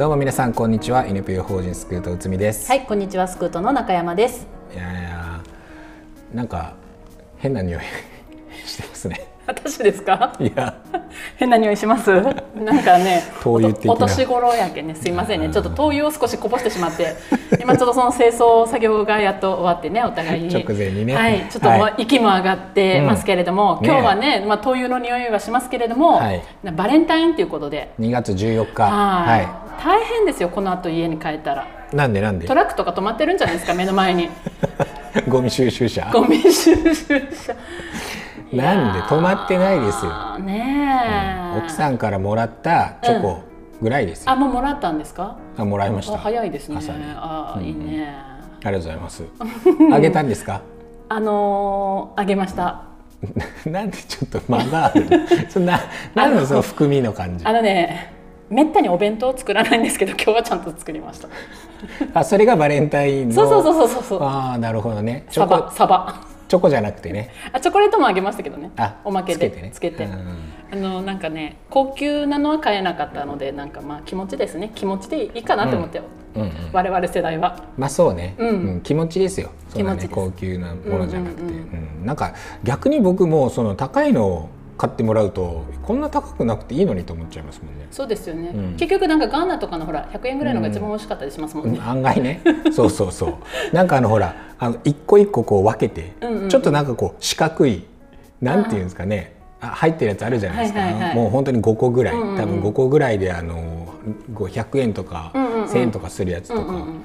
[0.00, 1.04] どうも皆さんこんにちは。
[1.04, 4.46] NPO 法人スクートうつみです、はい、こんにちは、スクートの中山です。
[4.72, 5.42] い、やいや
[6.32, 6.72] なんか
[7.36, 7.82] 変な匂い
[8.64, 9.26] してますね。
[9.46, 10.32] 私ですか？
[10.40, 10.74] いや。
[11.36, 12.10] 変な匂いします？
[12.14, 12.32] なん
[12.82, 13.92] かね、灯油的な。
[13.92, 15.50] お年頃やけんね、すいませんね。
[15.50, 17.16] ちょっと灯油を少しこぼしてしまって、
[17.60, 20.54] 今ちょっとその清掃作業がやっと終わってね、お互いに。
[20.54, 21.14] 直前にね。
[21.14, 21.94] はい、ちょっとはい。
[21.98, 23.86] 息も上がってますけれども、うん。
[23.86, 26.42] 今日はね、まあ灯油の匂いはしますけれども、はい。
[26.74, 28.84] バレンタインということで、2月14日。
[28.84, 30.48] はい、は大変ですよ。
[30.48, 32.46] この後家に帰ったら、いなんでなんで？
[32.46, 34.28] トラックとか止まってるんじゃないですか、目の前に。
[35.28, 36.10] ゴミ収集車。
[36.12, 37.54] ゴミ収集車。
[38.52, 40.38] なんで止まってないですよ。
[40.40, 43.40] ねえ、奥さんからもらったチョコ
[43.80, 45.36] ぐらいですよ、あもうもらったんですか？
[45.56, 46.14] あもらいました。
[46.14, 46.78] あ早いですね。
[47.16, 48.12] あーいいね。
[48.62, 49.24] ありがとうございます。
[49.92, 50.60] あげたんですか？
[51.08, 52.82] あのーあげました。
[53.66, 55.06] なんでちょっと間がある
[55.50, 55.78] そんな
[56.14, 57.44] なんでその含みの感じ？
[57.46, 58.12] あのね
[58.50, 61.28] めったにお弁当を作らないんですけど今日はちゃんと作りました。
[62.12, 64.22] あそれがバレンタインのそうそうそうそうそう。
[64.22, 65.24] ああなるほどね。
[65.30, 66.26] チサバサバ。
[66.48, 67.30] チョコじゃなくてね。
[67.52, 68.72] あチョコレートもあげましたけどね。
[68.76, 69.70] あおまけでつけてね。
[69.72, 70.04] つけて。
[70.04, 70.36] うん。
[70.72, 74.72] あのなんかね高級なのは買えなかったのでなんかまあ気持ちですね。
[74.74, 76.02] 気持ちでいいかなと思って、
[76.34, 76.42] うん。
[76.42, 77.64] うん我々世代は。
[77.78, 78.48] まあそうね、うん。
[78.48, 78.80] うん。
[78.80, 79.50] 気持ちですよ。
[79.68, 80.14] そんなね気持ちです。
[80.14, 81.54] 高級なものじゃなくて、うんうん。
[82.00, 82.06] うん。
[82.06, 84.48] なんか逆に僕もその高いのを
[84.80, 87.86] 買ってもらうとこんな高くなくていいのにと思っちゃいますもんね。
[87.90, 88.76] そうですよね、うん。
[88.78, 92.40] 結局なんかガーナとかのほら100円ぐらいのが一番美味しかったりしますもんね、案外ね。
[92.72, 93.74] そうそうそう。
[93.74, 96.48] なんかあのほらあの一個一個こう分けて、うんうんうん。
[96.48, 97.84] ちょっとなんかこう四角い
[98.40, 99.34] なんていうんですかね。
[99.60, 101.14] あ入ってるやつあるじゃないですか、はいはいはい。
[101.14, 102.36] もう本当に5個ぐらい、うんうんうん。
[102.38, 103.86] 多分5個ぐらいであの
[104.32, 105.68] 500円とかうんうんうん。
[105.68, 107.02] 1000円とかするやつとか、うんうんうん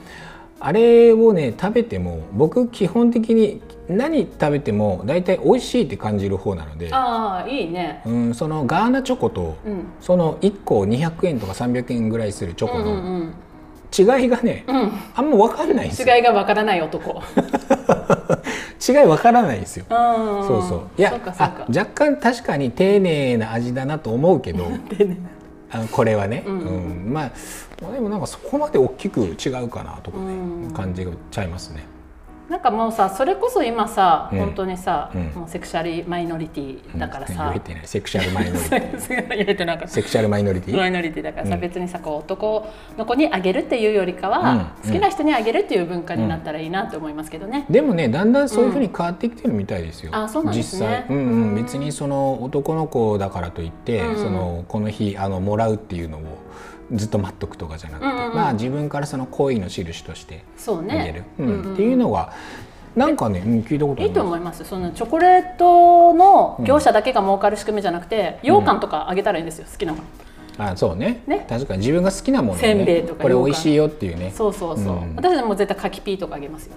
[0.65, 8.01] あれをね食べても僕基本的に何食べても大体美味しいって感じる方なので、ああいいね。
[8.03, 9.83] うん、そのガーナチョコと、うん。
[10.01, 13.35] その1個200円とか300円ぐらいするチョコのん
[13.95, 14.91] 違いがね、うん。
[15.13, 16.15] あんま分かんないんですよ。
[16.15, 17.21] 違いがわからない男。
[18.87, 19.85] 違い分からないんですよ。
[19.87, 21.53] うそういやそうかそうか。
[21.59, 24.65] あ若干確かに丁寧な味だなと思うけど
[25.71, 27.09] あのこれはね、ううん。
[27.09, 27.31] んまあ
[27.91, 30.71] でもなんかそこまで大きく違うかなとかね、うん。
[30.73, 31.85] 感じがちゃいますね。
[32.49, 37.35] なんかもうさそれこそ今さ、うん本当にさ、うんもうセクシャルマイノリティだからうん。
[37.35, 40.77] さ言え、てないセクシャルマイノリティセクシャルマイノリティ。
[40.77, 41.61] マイノリティだからさ、うん。
[41.61, 42.67] 別にさこう男
[42.97, 44.51] の子にあげるっていうよりかは、
[44.83, 44.91] うん。
[44.91, 47.65] 好きな人にあげるっていう文化になったらいいなと思いますけどね。
[47.69, 50.11] でもねだんだんそういうふうに変わってきてるみたいですよ。
[50.13, 51.05] あそうなんですね。
[51.07, 51.25] 実際、うん。
[51.25, 54.17] うん、別にその男の子だからといって、うん。
[54.17, 56.21] そのこの日あのもらうっていうのを
[56.93, 58.35] ずっと待っとくとかじゃなくて、うんうんうん。
[58.35, 61.23] まあ自分からその恋の印としてそうね。
[61.37, 61.47] る、、うん。
[61.47, 62.33] うんうんっていうのは
[62.95, 64.21] なんかね、うん、聞いたことあいいと。
[64.21, 64.63] 思います。
[64.63, 69.99] そのチョコレートの業者だけが儲かる仕組みじゃなくて、羊羹とかあげたらいいんですよ好きなの、
[70.57, 71.21] あそうね。
[71.27, 71.45] ね。
[71.49, 72.61] 確かに自分が好きなものをね。
[72.61, 74.31] せんべいとかこれ美味しいよっていうね。
[74.33, 75.15] そうそうそう、うん。
[75.15, 76.75] 私でも絶対柿ピーとかあげますよ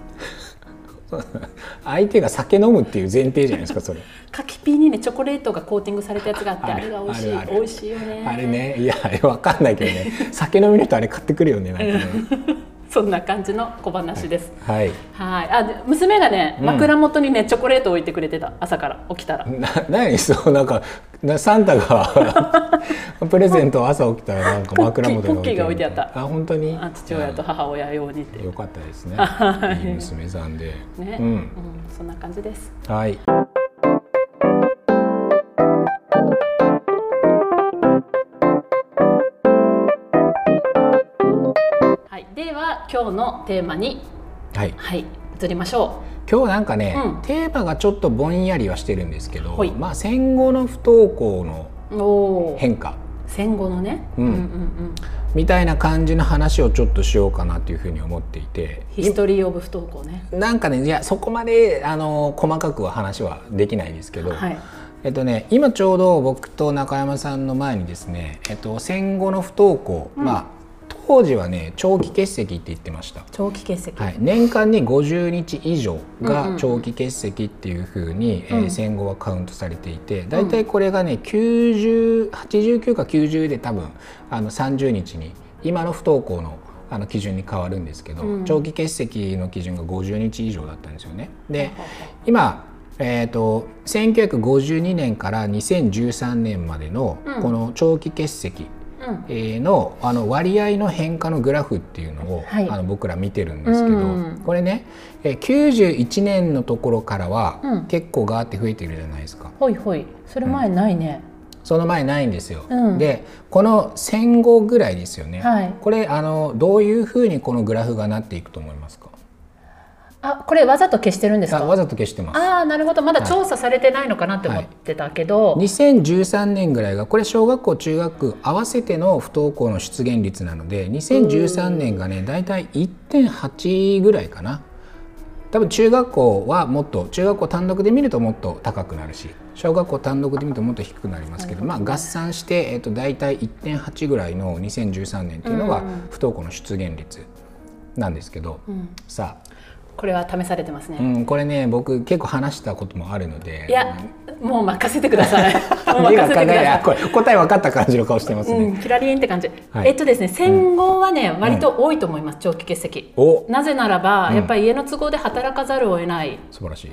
[1.83, 4.01] 相手が酒飲むっていう前提じゃないですかそれ。
[4.31, 7.31] 柿ピーにねチョコレートがコーティングされたやつがあってあれが美味しい。
[7.51, 8.25] 美味しいよね。
[8.27, 8.75] あれね。
[8.77, 10.11] いやあれわかんないけどね。
[10.31, 12.58] 酒飲みの人あれ買ってくるよねなんかね
[12.89, 14.51] そんな感じの小話です。
[14.65, 14.91] はい。
[15.13, 15.49] はい。
[15.51, 16.65] あで娘がねうん。
[16.65, 18.99] 枕元にねチョコレートを置いてくれてた朝から。
[19.09, 20.81] 起きたらな 何そうなんか
[21.21, 22.81] なサンタが
[23.29, 26.09] プレゼントを朝起きたらなんか枕元にポッキーが置いてあった。
[26.15, 26.77] あ本当に？
[26.81, 28.43] あ父親と母親用にって。
[28.43, 29.15] よかったですね。
[29.17, 29.85] はい。
[29.87, 31.49] いい娘さんで、ね、ううんん、
[31.95, 32.71] そんな感じです。
[32.87, 33.17] はい
[42.91, 44.01] 今日のテーマに
[44.55, 44.73] はい。
[44.75, 45.05] はい
[45.41, 47.21] 移りましょ今日なんかね、うん。
[47.21, 49.71] テーマがちょっとぼんやりはしてるんですけど、はい。
[49.71, 52.95] まあ戦後の不登校の変化。
[53.25, 54.25] 戦後のね、うん。
[54.25, 54.95] うんうん
[55.35, 58.81] みたいな感じの話をちょっとしようかなというふうに思っていて。
[58.89, 60.25] ヒストリー・オブ・不登校ね。
[60.31, 64.57] なんかねいやそこまであの細かくは話はできないですけど、はい。
[65.03, 70.23] えっとね、今ちょうど僕と中山さんの前にですね、えっと、戦後の不登校、うん。
[70.25, 70.45] まあ
[71.09, 78.69] 当時はね長期欠席って言ってました、長期欠席、はい、年間に50日以上うんうんが長期欠席っていうふうに、えーうん。
[78.69, 83.89] 戦後はカウントされていて大体これがね9089か90で多分
[84.29, 85.31] あの30日に
[85.63, 86.59] 今の不登校の
[86.91, 88.45] あの基準に変わるんですけど、うん。
[88.45, 91.31] 長期欠席の基準が50日以上だったんですよね。
[91.49, 91.71] で
[92.27, 92.67] 今
[93.01, 97.41] えー、と1952年から2013年までのうん。
[97.41, 98.78] この長期欠席うんえー
[99.59, 102.69] のあの割合の変化のグラフっていうのを、はい。
[102.69, 104.41] あの僕ら見てるんですけど、うん。
[104.45, 104.85] これね、
[105.23, 107.85] えー91年のところからは、うん。
[107.85, 109.51] 結構ガーって増えてるじゃないですか。
[109.59, 110.05] ほいほい。
[110.27, 111.21] それ前ないね、
[111.63, 112.65] その前ないんですよ。
[112.69, 112.97] うん。
[112.97, 115.41] でこの戦後ぐらいですよね。
[115.41, 115.73] はい。
[115.81, 119.08] これあのどういうふうにこのグラフがなっていくと思いますか？
[120.21, 121.59] あこれわざと消してるんですか？
[121.59, 122.37] あわざと消してます。
[122.37, 123.01] ああなるほど。
[123.01, 134.61] まだ調査されてないのかなって思ってたけど、2013年ぐらいがこれ小学校中学合わせての不登校の出現率なので2013年がね大体1.8ぐらいかな。
[135.51, 145.81] 多分中学校はもっと中学校単独で見るともっと高くなるし小学校単独で見るともっと低くなりますけど、まあ、合算して、えっと大体1.8ぐらいの2013年っていうのが
[146.11, 147.25] 不登校の出現率
[147.95, 148.59] なんですけど、
[149.07, 149.48] さあ
[149.99, 153.65] これは試されてますね、うん、これね僕結構話したこともあるので。
[153.67, 153.97] いや
[154.41, 155.53] もう任せてください。
[157.11, 158.57] 答え分かった感じの顔してますね。
[158.57, 159.89] うん、キラリンって感じ、はい。
[159.89, 163.13] えっとですね戦後はね、割と多いと思います長期欠席。
[163.17, 163.43] お。
[163.49, 164.35] なぜならば、うん。
[164.37, 166.91] やっぱり家の都合で働かざるを得ない素晴らしい。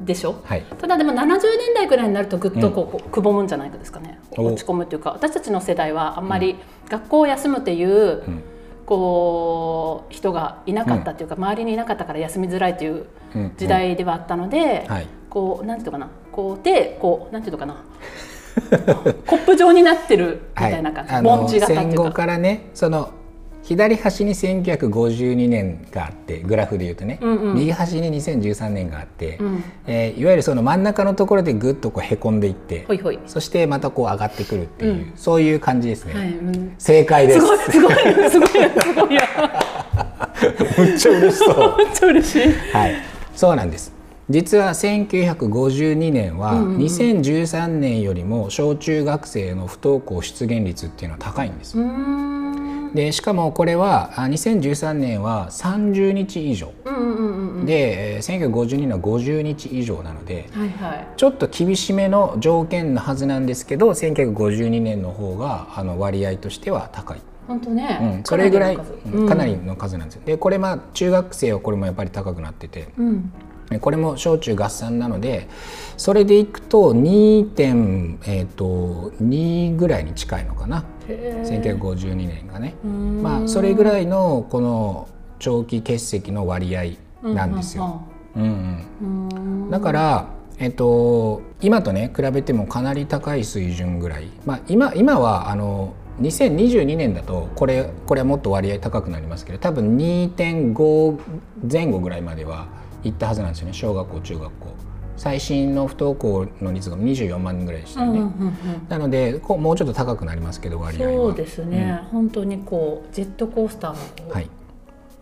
[0.00, 0.34] でしょ？
[0.42, 0.62] はい。
[0.80, 1.38] ただでも70年
[1.76, 4.18] 代ぐらいになるとぐっとこう、こうくぼむんじゃないですかね。
[4.36, 4.46] お。
[4.46, 6.56] 落ち込むっていうか私たちの世代はあんまり
[6.88, 8.42] 学校を休むっていう、ん
[8.92, 15.06] こう人がいなかったっていうか、周りにいなかったから休みづらいといううん時代ではあったので、はい。
[15.30, 16.10] こうなんていうのかな。
[16.30, 17.82] こうでこうなんていうのかな。
[19.26, 22.16] コップ状になってるみたいな感じ、あの盆地型って戦後いうか。
[22.16, 23.08] からねその
[23.62, 32.86] 左端に1952年があってグラフで言うとね、うんうん右端に2013年があって、うんえーいわゆるその真ん中のところでぐっとこうへこんでいって。
[33.26, 39.22] そしてまたこう上がってくるっていう、うんそういう感じですね、はい、うん正解ですすごいすごいすごいすごいや。
[40.78, 42.52] めっちゃ嬉しそう めっちゃ嬉しい。
[42.72, 42.94] はい、
[43.34, 43.92] そうなんです。
[44.30, 51.82] 実は1952年は2013年よりも小中学生の不登校出現率っていうのは高いんですう。
[51.82, 52.31] ーん。
[52.94, 56.72] でしかもこれはあ2013年は30日以上。
[57.64, 61.08] でえー1952年は50日以上なのではいはい。
[61.16, 67.20] ちょっと厳しめの条件のはずなんですけど1952年の方があの割合としては高い。
[67.46, 67.98] 本当ね。
[68.00, 70.22] うん、それぐらいかなりの数なんですよ。
[70.24, 72.88] でこれまあ中学生はこれもやっぱり高くなってて。
[72.98, 73.32] うん。
[73.80, 75.48] これも小中合算なので
[75.96, 82.74] それでいくと2.2、えー、と2ぐらいに近いのかな1952年がね。
[82.84, 85.08] まあそれぐらいのこの
[85.38, 86.84] 長期欠席の割合
[87.22, 88.02] なんですよ。
[88.36, 89.70] うん。
[89.70, 90.28] だから、
[90.58, 101.20] えっと、今とね比べてもかなり高い水準ぐらい、まあ、今今はあの2022年だとこれこれはもっと割合高くなりますけど多分2.5
[101.70, 102.68] 前後ぐらいまでは
[103.02, 104.76] いったはずなんですよね小学校中学校
[105.16, 108.54] 最新の不登校の率が24万人ぐらいでしたよね、うんうんうんうん。
[108.88, 111.14] なのでこうもうちょっと高くなりますけど割合は。
[111.14, 114.48] そうですね、本当にこうジェットコースターのこう、はい、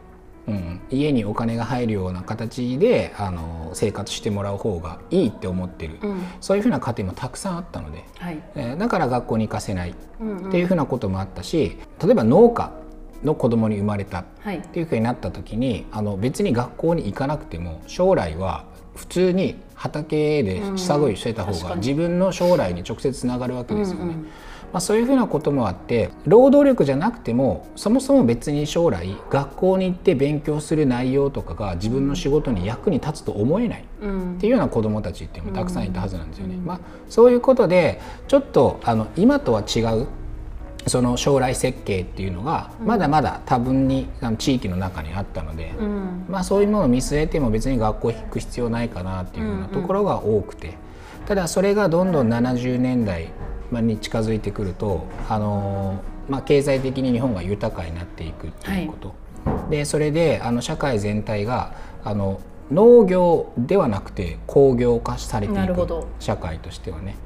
[0.46, 6.22] うん、家にお金が入るような形であの生活してもらう方がいいって思ってる、うん。
[6.40, 8.42] そういうふうな家庭もたくさんあったので、はい。
[8.54, 9.90] えーだから学校に行かせない。
[9.90, 9.94] っ
[10.50, 12.72] ていうふうなこともあったし例えば農家
[13.22, 14.60] の子供に生まれたっはい。
[14.60, 24.04] ていうふうになった時にあの別に学校に行かなくても将来は普通に畑で下ごいしてた方が自分の将来に直接つながるわけですよね。
[24.04, 24.26] うんうん
[24.74, 33.84] まあ、そういうふうなこともあって労働力じゃなくてもそもそも別に将来学校に行って勉強する内容とかが自分の仕事に役に立つと思えない。
[34.02, 34.34] うん。
[34.34, 36.56] っていうような子どもたちっていうのもたくさんいたはずなんですよね。
[36.56, 40.08] まあ、そういうことでちょっとあの今とは違う
[40.88, 46.24] その将来設計っていうのがまだまだ多分に地域の中にあったので、うん。
[46.28, 50.74] まあ、そういうものを見据えても別に学校行く必要ないかなっていうようなところが多くて、
[51.26, 53.28] ただそれがどんどん70年代
[53.72, 59.14] に近づいてくると、あのーまあ、経済的に日本が豊かになっていくっていうこと、
[59.70, 62.40] でそれであの社会全体があの
[62.70, 65.86] 農業ではなくて工業化されていく
[66.18, 67.16] 社会としてはね。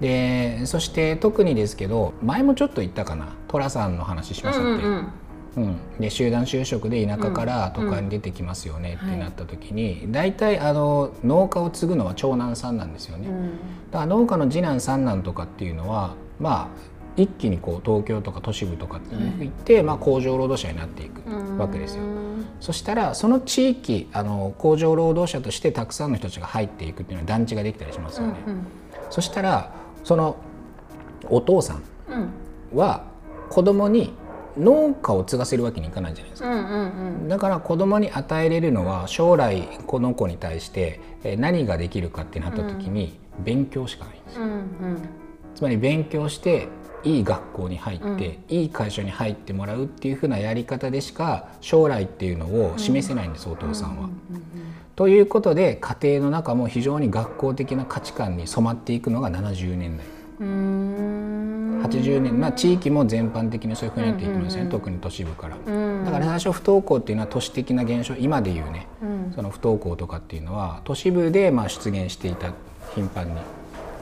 [0.00, 3.28] でそして特にですけど前もちょっと言ったかな。
[3.48, 5.08] 寅さんの話しましたっけ、うんうんうん、
[5.98, 13.28] で集団就職で田舎から都会に出てきますよねってなった時に、大体あの農家を継ぐのは長男さんなんですよね。
[13.28, 13.50] うん。
[13.90, 21.22] だから農家の次男三男とかっていうのはまあ一気にこう東京とか都市部とかって行って、まあ、工場労働者になっていく
[21.58, 22.02] わけですよ。
[22.60, 28.34] そしたらその地域あの工場労働者としてたくさんの人たちが入っていくっていうのは団地ができたりしますよね。
[29.08, 29.72] そしたら
[30.04, 30.36] その
[31.30, 32.78] お父さんうん。
[32.78, 33.04] は
[33.48, 34.12] 子供に
[34.58, 36.48] 農家を継がせるわけにいかないじゃないですか。
[36.48, 44.44] うんうんだから子供に与えれるのは将来この子に対してえー何ができるかってなった時に勉強しかないんですよ。
[44.44, 44.66] うんうん
[45.54, 46.68] つまり勉強して
[47.02, 54.10] いい学校に入って、いい会社に入ってもらうっていうふうなやり方でしか将来っていうのを示せないんです、お父さんは。
[54.96, 60.06] ということで家庭の中も非常に学校的な価値観に染まっていくのが70年代。
[61.86, 65.56] うん80年、まあ、地域も全般的にそういうふうになっていきますね、特に都市部から。
[65.56, 66.04] うん。
[66.04, 69.32] だから最初不登校っていうのは都市的な現象今でいうね、うん。
[69.34, 72.52] その不登校とかっていうのは都市部でまあ出現していた
[72.94, 73.40] 頻繁に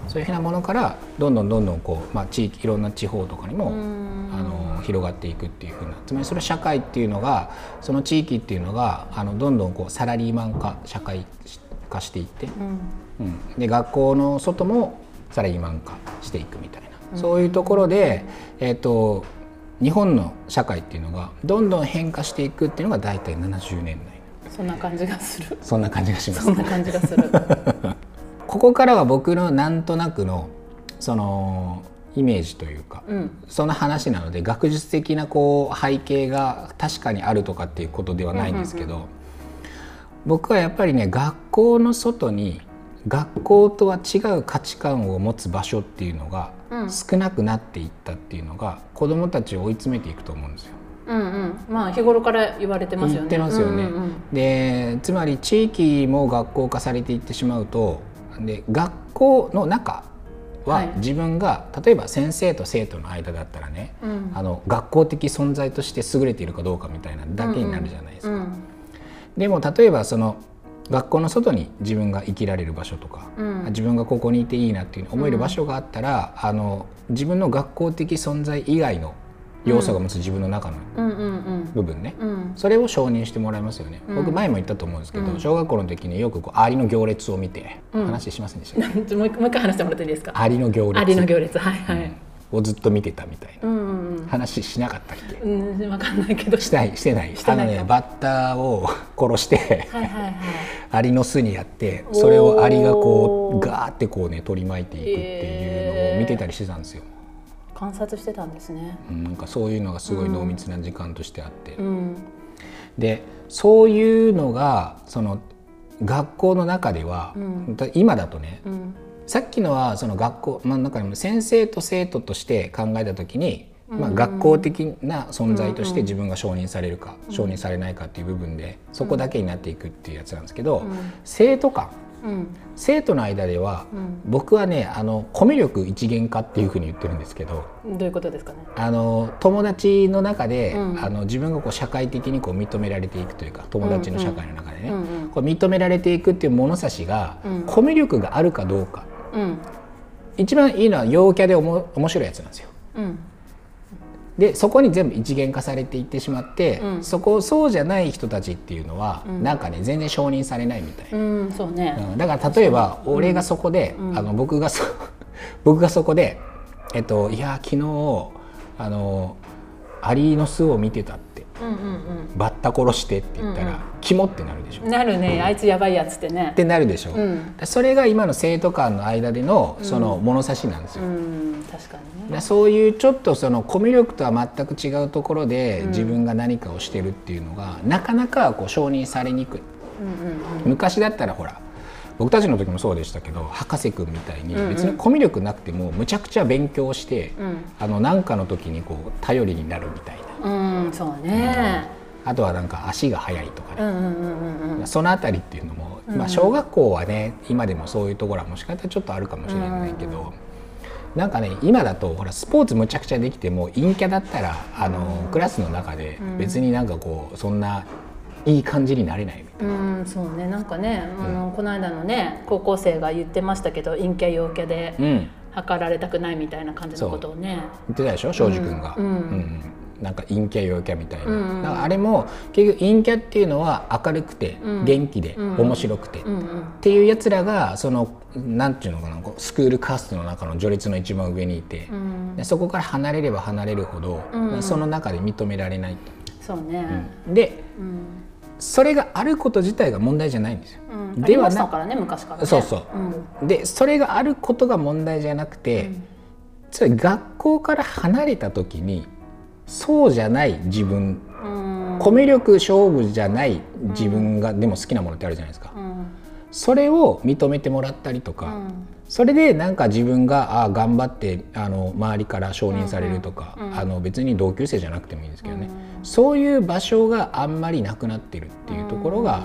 [0.08, 7.50] そういうふうなものからどんどんどんどんこう、まあ、地域いろんな地方とかにも、あの広がっていくっていうふうなつまりそれ社会っていうのが
[7.80, 11.24] その地域っていうのがあのどんどんこうサラリーマン化社会
[11.88, 12.78] 化していって、うん。
[13.20, 15.00] うん、で学校の外も
[15.30, 18.24] サラリーマン化していくみたいな、そういうところで、
[18.60, 19.24] えー、と
[19.82, 24.14] 日本の社会っていうのがどんどん変化していくっていうのが大体70年代。
[24.50, 25.58] そんな感じがする。
[25.60, 26.44] そんな感じがします。
[26.44, 27.30] そんな感じがする。
[28.46, 30.48] ここからは僕のなんとなくの
[31.00, 31.82] その
[32.14, 33.30] イメージというか、うん。
[33.48, 39.06] その話なので学術的なこう背景が確かにあるとかっていうことではないんですけど、
[40.24, 42.60] 僕はやっぱりね学校の外に
[43.08, 50.72] 学校とは違う価値観を持つ場所っていうのがうん少なくなっていったっていうのが子どもたちを追い詰めていくと思うんですよ。
[51.06, 51.54] うんうん。
[51.68, 53.28] まあ日頃から言われてますよね。
[53.28, 53.84] 言ってますよね。
[53.84, 54.12] うんうんうん。
[54.32, 58.00] でつまり地域も学校化されていってしまうと
[58.40, 60.04] で学校の中
[60.64, 60.92] ははい。
[60.96, 64.30] 自分が、例えば先生と生徒の間だったらね、うん。
[64.34, 68.34] あの学校的存在として優れているかどうかみたいなだけになるじゃないですか。
[68.34, 68.52] うん。
[69.36, 70.36] でも例えばその
[70.90, 73.64] 学校の外に自分が生きられる場所とか、うん。
[73.66, 79.14] 自分がここにいていいなっていう思える場所があったら、あの自分の学校的存在以外の
[79.64, 82.28] 要素が持つ自分の中のうんうん部分ね、うん。
[82.28, 84.16] うんそれを承認してもらいますよね、うん。
[84.16, 85.40] 僕前も言ったと思うんですけど、うん。
[85.40, 88.06] 小学校の時によくこうアリの行列を見て、うん。
[88.06, 90.32] 話しませんでしたもう一回話してもらっていいですか？
[90.34, 91.00] アリの行列。
[91.00, 91.58] アリの行列。
[91.58, 92.12] はいはい。
[92.52, 93.68] をずっと見てたみたいな。
[93.68, 96.58] うんうんうん話しなかったっけ、うん分かんないけど。
[96.58, 97.36] したいしてない。
[97.36, 97.72] してないか。
[97.72, 98.88] あのねバッターを
[99.18, 100.34] 殺してはいはいはい。
[100.90, 107.02] アリの巣にやってそれをアリがこうガーってこうね取り巻いていくっていうのを見てたりしてたんですよ、
[107.74, 108.96] 観察してたんですね。
[109.10, 112.16] うんなんかそういうのがすごい濃密な時間としてあって、うん。
[112.98, 115.38] でそういうのがその
[116.04, 117.76] 学校の中では、うん。
[117.76, 118.94] だ今だとねうん。
[119.26, 130.82] さっきのはその学校真ん中にも先生と生徒として考えた時に、まあ、学校的な存在として自分が承認されるか、承認されないかっていう部分でそこだけになっていくっていうやつなんですけど、
[131.24, 131.90] 生徒間
[132.24, 132.46] うん。
[132.74, 134.20] 生徒の間では、うん。
[134.24, 138.58] 僕はねあのコミュ力一元化っていうふうに言ってるんですけどどういうことですかね？
[138.76, 141.04] あの友達の中で、うん。
[141.04, 145.28] あの自分がこう社会的にこう認められていくというか友達の社会の中でね、うんうん。
[145.28, 147.62] こう認められていくっていう物差しが、うん。
[147.66, 149.04] コミュ力があるかどうか。
[149.34, 149.58] うん。
[150.38, 152.70] 一番いいのは陽キャでおも面白いやつなんですよ。
[152.96, 153.18] うん
[154.38, 157.04] でそこに全部一元化されていってしまって、うん。
[157.04, 159.42] そこそうじゃない人たちっていうのは、うん。
[159.42, 161.12] なんかね全然承認されないみたい。
[161.12, 161.18] な。
[161.18, 161.96] うんそうね。
[162.12, 162.18] うん。
[162.18, 164.18] だから例えば俺がそこで、うん。
[164.18, 164.84] あの僕がそ
[165.62, 166.38] 僕がそこで
[166.94, 167.82] えっといや昨日
[168.78, 169.36] あの
[170.02, 171.33] アリの巣を見てたって
[172.36, 173.80] バッタ殺してって言ったら、うんうん。
[174.00, 175.40] キモってなるでしょ、なるね。
[175.42, 176.52] あいつやばいやつってね。
[176.56, 177.54] てなるでしょ、うん。
[177.64, 181.96] それが今の生徒間の間でのその物差しなんですよ、うん確か
[182.30, 185.88] にそういうちょっとそのコミュ力とは全く違うところでうん。
[185.88, 189.60] 自分が何かをしてるっていうのが、なかなかこう承認されにくい。
[190.64, 191.60] 昔だったらほら
[192.18, 197.56] 僕たちの時もそうでしたけど博士くんみたいに別にコミュ力なくてもむちゃくちゃ勉強して、うん。
[197.80, 201.88] あの何かの時にこう頼りになるみたいなうんそうね。
[202.26, 204.86] あとはなんか足が速いとかね、うんうんうんうんうん。
[204.86, 206.16] そのあたりっていうのも、うん。
[206.16, 210.32] まあ、小学校はね今でもそういうところはもしかしたらちょっとあるかもしれないけど、
[211.14, 217.84] なんかね今だとほらスポーツむちゃくちゃできても陰キャだったらあの、クラスの中で別になんかこうそんな
[218.46, 219.74] いい感じになれないみたいな。
[219.74, 220.46] うんそうね。
[220.46, 225.30] なんかねあの、この間のね高校生が言ってましたけど陰キャ陽キャでうん。
[225.52, 227.60] 測られたくないみたいな感じのことをね。
[227.86, 228.32] 言ってたでしょ？
[228.32, 228.96] 庄司君が。
[228.98, 229.60] うんうん
[230.04, 234.84] なんか陰キャ陽キャみたいな、うんうんだからあれも結局陰キャっていうのは明るくて、うん。
[234.84, 236.60] 元気で、うん面白くて、うんうん。
[236.60, 242.36] っていうやつらがそのなんていうのかなこうスクールカーストの中の序列の一番上にいて、うん。
[242.36, 244.62] でそこから離れれば離れるほど、うんうん。
[244.62, 245.96] その中で認められない。
[246.40, 247.32] そうね、と。
[247.32, 248.24] でうん。
[248.58, 250.80] それがあること自体が問題じゃないんですよ。
[251.16, 252.46] うん、ではなからね昔からね。
[252.46, 252.82] そうそう。
[253.40, 253.48] うん。
[253.48, 255.90] でそれがあることが問題じゃなくて、
[256.70, 259.06] つまり学校から離れた時に
[259.66, 261.20] そうじゃない自分。
[261.44, 261.98] うん。
[261.98, 266.06] コミュ力勝負じゃない自分がでも好きなものってあるじゃないですか、うん。
[266.50, 268.86] それを認めてもらったりとか、うん。
[269.08, 275.68] それでなんか自分があ頑張ってあの周りから承認されるとか、うんうんあの別に同級生じゃなくてもいいんですけどね、
[276.02, 279.42] そういう場所があんまりなくなってるっていうところが、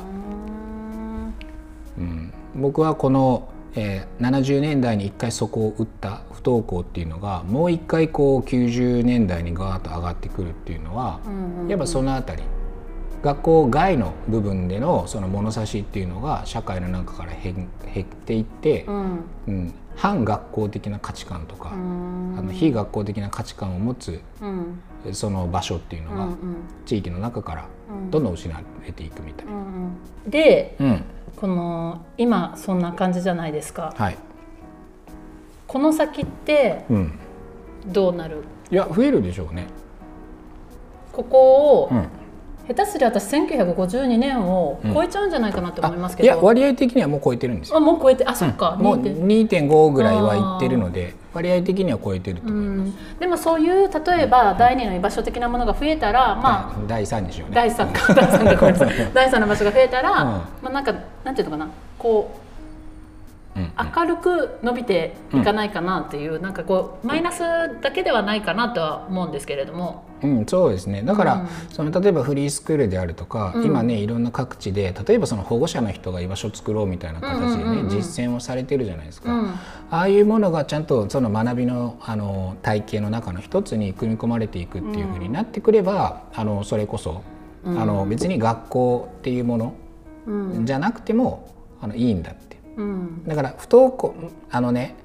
[1.98, 2.34] うん。
[2.56, 11.20] 僕はこの、えー70年代に一回そこを打った不登校っていうのがもう一回こう90年代にガーッと上がってくるっていうのは、
[11.68, 12.44] やっぱそのあたり
[13.22, 19.24] 学校外の部分でのその物差しっていうのが社会の中から減減っていって、うん。
[19.48, 22.36] うん、反学校的な価値観とか、うん。
[22.38, 25.14] あの非学校的な価値観を持つうん。
[25.14, 26.36] その場所っていうのが、うん
[26.86, 27.66] 地域の中から
[28.10, 29.52] どんどん失われていくみたいな。
[29.52, 29.60] うん
[30.26, 30.30] うん。
[30.30, 31.04] でうん。
[31.36, 33.94] この今そんな感じじゃないですか。
[33.98, 34.18] はい。
[35.68, 37.12] この先ってうん、
[37.86, 38.44] どうなる？
[38.72, 39.68] いや増えるでしょうね。
[41.12, 42.08] ここを、うん
[42.70, 47.78] 下手すりゃ私1952年を超えちゃうんじゃないかなと思いますけど、いや割合的にはもう超えてるんですよ。
[47.78, 52.90] あもう超えてあそっか、もう2.5 2.5ぐらいはいってるので割合的には超えてるとう思います。
[53.16, 57.56] ん、でもそういう例えば第二の居場所的なものが増えたら、まあはい第3にしようね。
[57.56, 58.14] 第三か。
[58.14, 58.72] 第三か。
[59.16, 60.18] 第三の場所が増えたら、うん。
[60.18, 61.72] まあなんかなんていうのかな。
[61.98, 62.49] こううん
[63.96, 67.42] 明るく伸びていかないかなっていう、なんかこうマイナス
[67.82, 71.02] だけではないかなとは思うんですけれども、うん、そうですね。
[71.04, 71.48] だから、うん。
[71.70, 73.66] その例えばフリースクールであるとか、うん。
[73.66, 77.84] 今ねいろんな各地で例えばその保護者の人が居場所を作ろうみたいな形でね、うんうんうん。
[77.84, 79.50] うん実践をされてるじゃないですか、うん。
[79.50, 79.56] あ
[79.90, 87.24] あいうものがちゃんとその学びのあの体系の中の一つに組み込まれていくっていうふうになってくれば、あのそれこそ、
[87.64, 87.82] うん。
[87.82, 89.74] あの別に学校っていうもの
[90.28, 90.66] うん。
[90.66, 91.50] じゃなくても
[91.82, 92.49] あのいいんだって
[92.80, 93.24] うん。
[93.28, 94.16] だから不登校
[94.50, 94.96] あのね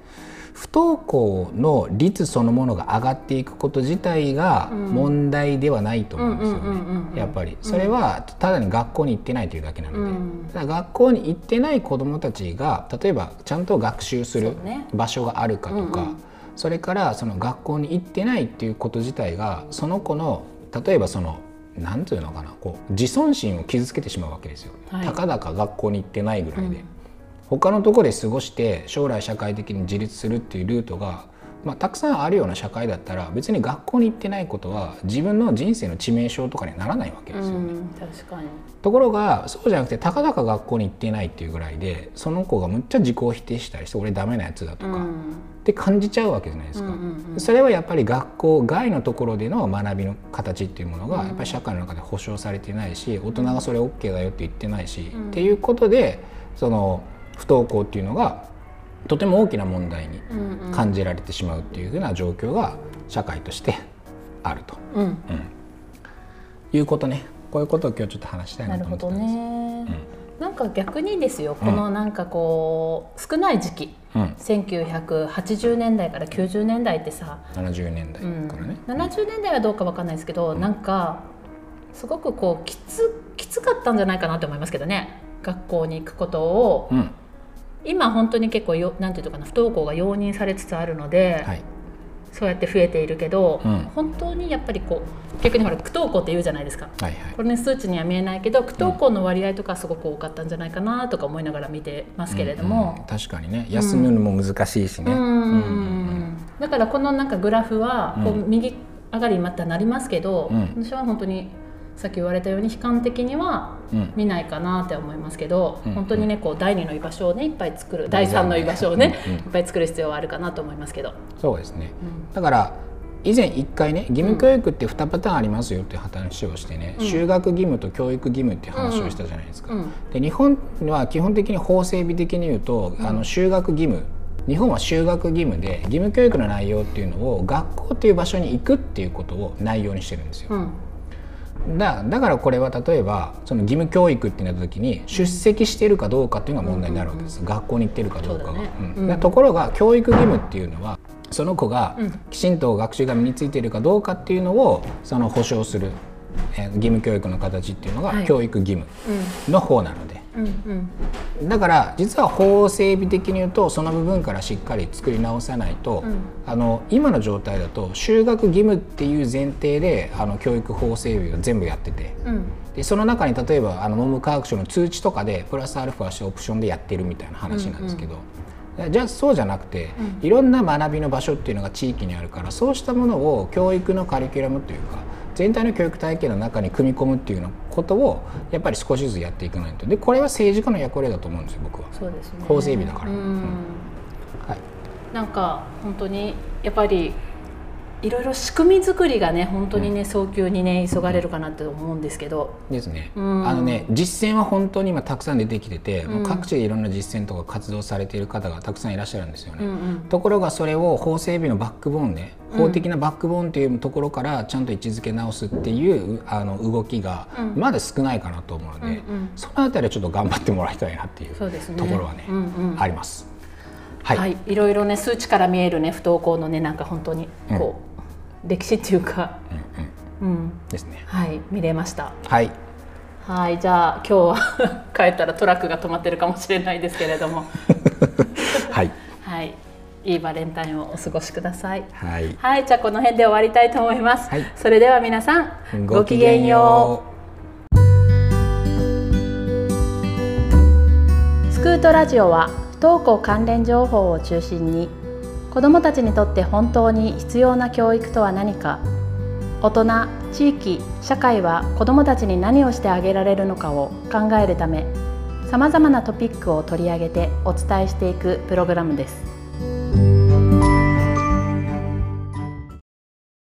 [0.53, 4.85] 不登校の率そのものが上がっていくこと自体がうん。
[4.87, 7.19] 問題ではないと思うんですよね。
[7.19, 7.57] やっぱり。
[7.61, 10.49] それはただに学校に行ってないというだけなので、うん。
[10.53, 14.55] ただ学校に行ってない子どもたちが例えばちゃんと学習する
[14.93, 16.15] 場所があるかとか、うんうん。
[16.55, 20.45] それからその学校に行ってないっていうこと自体がその子の
[20.85, 21.39] 例えばその
[21.77, 25.05] なんていうのかなこう自尊心を傷つけてしまうわけですよ、はい。
[25.05, 26.85] たかだか学校に行ってないぐらいで、うん
[27.49, 31.25] 他のところで過ごして将来社会的に自立するっていうルートが、
[31.63, 37.73] まあ、たくさんあるような社会だったら別に学校に行ってないことは自分の人生の致命傷とかにはならないわけですよね。
[37.73, 38.47] うん確かに。
[38.81, 45.11] ところがそうじゃなくてたかだか学校に行ってないっていうぐらいでその子がむっちゃ自己否定したりして俺ダメなやつだとか、うん。
[45.11, 45.11] っ
[45.65, 46.93] て感じちゃうわけじゃないですか、
[47.37, 51.27] それはやっぱり学校外のところでの学びの形っていうものがうん。
[51.27, 55.27] やっぱり社会の中で保障されてないし大人がそれ OK だよって言ってないし、うん。
[55.29, 56.19] っていうことで
[56.55, 57.01] その
[57.35, 58.45] 不登校っていうのが
[59.07, 60.71] とても大きな問題にうんうん。
[60.71, 62.75] 感じられてしまうっていうふうな状況が
[63.07, 63.75] 社会として
[64.43, 65.03] あると、うん。
[65.03, 65.17] うん。
[66.73, 67.23] いうことね。
[67.51, 69.33] こういうことを今日ちょっと話したいなと思ってたんです。
[69.33, 69.99] ね、
[70.39, 71.55] なんか逆にですよ。
[71.55, 73.95] このなんかこう少ない時期。
[74.15, 81.23] うん、1980年代から90年代ってさ、70年代うんからね、70年代はどうかわかんないですけど、なんか
[81.93, 85.21] すごくこうきつきつかったんじゃないかなと思いますけどね。
[85.43, 87.11] 学校に行くことを、うん
[87.85, 91.61] 今本当に結構よなんていうのかな不登校が容認されつつあるので、はい。
[92.31, 93.89] そうやって増えているけど、うん。
[93.95, 95.01] 本当にやっぱりこ
[95.39, 96.89] う逆にほら不登校って言うじゃないですか。
[96.99, 97.33] はいはい。
[97.33, 105.19] これね数値には見えないけど不登校の割合とかすごく多かったんじゃないかなとか思いながら見てますけれどうんうんも、確かにね休むのも難しいしね、うん。
[105.19, 108.49] うんだからこのなんかグラフはこううん。
[108.49, 108.75] 右
[109.13, 110.83] 上がりまたなりますけど、うん。
[110.83, 111.49] 私は本当に
[111.95, 114.13] さっき言われたように悲観的にはうん。
[114.15, 115.93] 見ないかなって思いますけど、うん。
[115.93, 119.37] 本当にねこう第二の居場所をねいっぱい作る第三の居場所をね、うんうん。
[119.39, 121.13] いっぱい作る必要はあるかなと思いますけど。
[121.39, 121.91] そうですね。
[122.01, 122.33] うん。
[122.33, 122.73] だから
[123.23, 127.05] 以前一回ね義務教育って2パターンありますよって話をしてね、うん。
[127.05, 129.73] 就学義務と教育義務って話をしたじゃないですか。
[129.73, 129.91] うん。
[130.11, 134.03] で日本は基本的に法整備的に言うと、あの就学義務。
[134.47, 140.49] 日本は就学義務で義務教育の内容っていうのを学校っていう場所に行くっていうことを内容にしてるんですよ。
[140.51, 140.67] うん
[141.67, 148.47] だだからこれは例えばその義務教育ってなった時に出席してるかどうかっていうのが問題になるわけです、学校に行ってるかどうかが。
[148.49, 148.69] そうだね。
[148.79, 149.03] うん。
[149.03, 149.07] うん。
[149.07, 150.99] だところが教育義務っていうのは
[151.31, 152.11] その子がうん。
[152.29, 155.91] きちんと学習が身についているかどうかっていうのをその保証する、
[156.57, 158.15] えー義務教育の形っていうのはい。
[158.17, 158.85] が教育義務
[159.49, 160.89] の方なので、うんうん
[161.49, 166.15] だから実は法整備的に言うとその部分からしっかり作り直さないと、うん。
[166.45, 172.15] あの今の状態だと就学義務っていう前提であの教育法整備を全部やってて。
[172.25, 172.45] うん。
[172.75, 178.17] でその中に例えばあの文部科学省の通知とかでプラスアルファしてオプションでやってるみたいな話なんですけど、
[178.89, 184.97] じゃあそうじゃなくて、いろんな学びの場所っていうのが地域にあるからそうしたものを教育のカリキュラムというか
[185.35, 189.85] 全体の教育体系の中に組み込むっていうようなことをやっぱり少しずつやっていかないと。
[189.85, 191.87] でこれは政治家の役割だと思うんですよ僕は。
[191.91, 192.45] そうですね。
[192.47, 193.11] 法整備だから。
[193.11, 193.43] うん。
[194.47, 194.57] はい。
[195.13, 197.13] なんか本当にやっぱり
[198.05, 203.47] いろいろ仕組み作りがね本当にね、早急にね急がれるかなって思うんですけど、ですね、うん。
[203.47, 209.65] あのね実践は本当に今たくさん出てきてて、もううん各地でいろんな実践とか活動されている方がたくさんいらっしゃるんですよね。
[209.65, 209.99] うんうん。
[210.07, 217.53] ところがそれを法整備のバックボーンで法的なバックボーンというところからちゃんと位置づけ直すっていうあの動きがうん。
[217.55, 219.29] まだ少ないかなと思うので、うんうん。
[219.35, 221.59] そのあたりはちょっと頑張ってもらいたいなっていうね。
[221.75, 222.75] ところはねうんうん。
[222.79, 223.33] あります。
[224.03, 227.94] はい、はい、いろいろね数値から見えるね不登校のねなんか本当にこう、
[228.47, 229.39] 歴史っていうか、
[230.21, 231.03] うんですね。
[231.07, 232.13] はい見れました。
[232.27, 232.51] はい、
[233.25, 237.45] はいじゃあ今日は 帰ったらトラックが止まってるかもしれないですけれども。
[238.71, 238.91] はい、
[239.23, 239.53] はい。
[240.03, 241.83] いいバレンタインをお過ごしください。
[241.91, 244.45] はい、はいじゃあこの辺で終わりたいと思います、はい。
[244.55, 245.39] それでは皆さ
[245.73, 247.15] んごきげんよう。
[251.51, 255.04] スクートラジオは不登校関連情報を中心に
[255.55, 258.81] 子どもたちにとって本当に必要な教育とは何か
[259.61, 259.85] 大人
[260.33, 264.85] 地域社会は子どもたちに何をしてあげられるのかを考えるため
[265.49, 270.24] さまざまなトピックを取り上げてお伝えしていくプログラムです。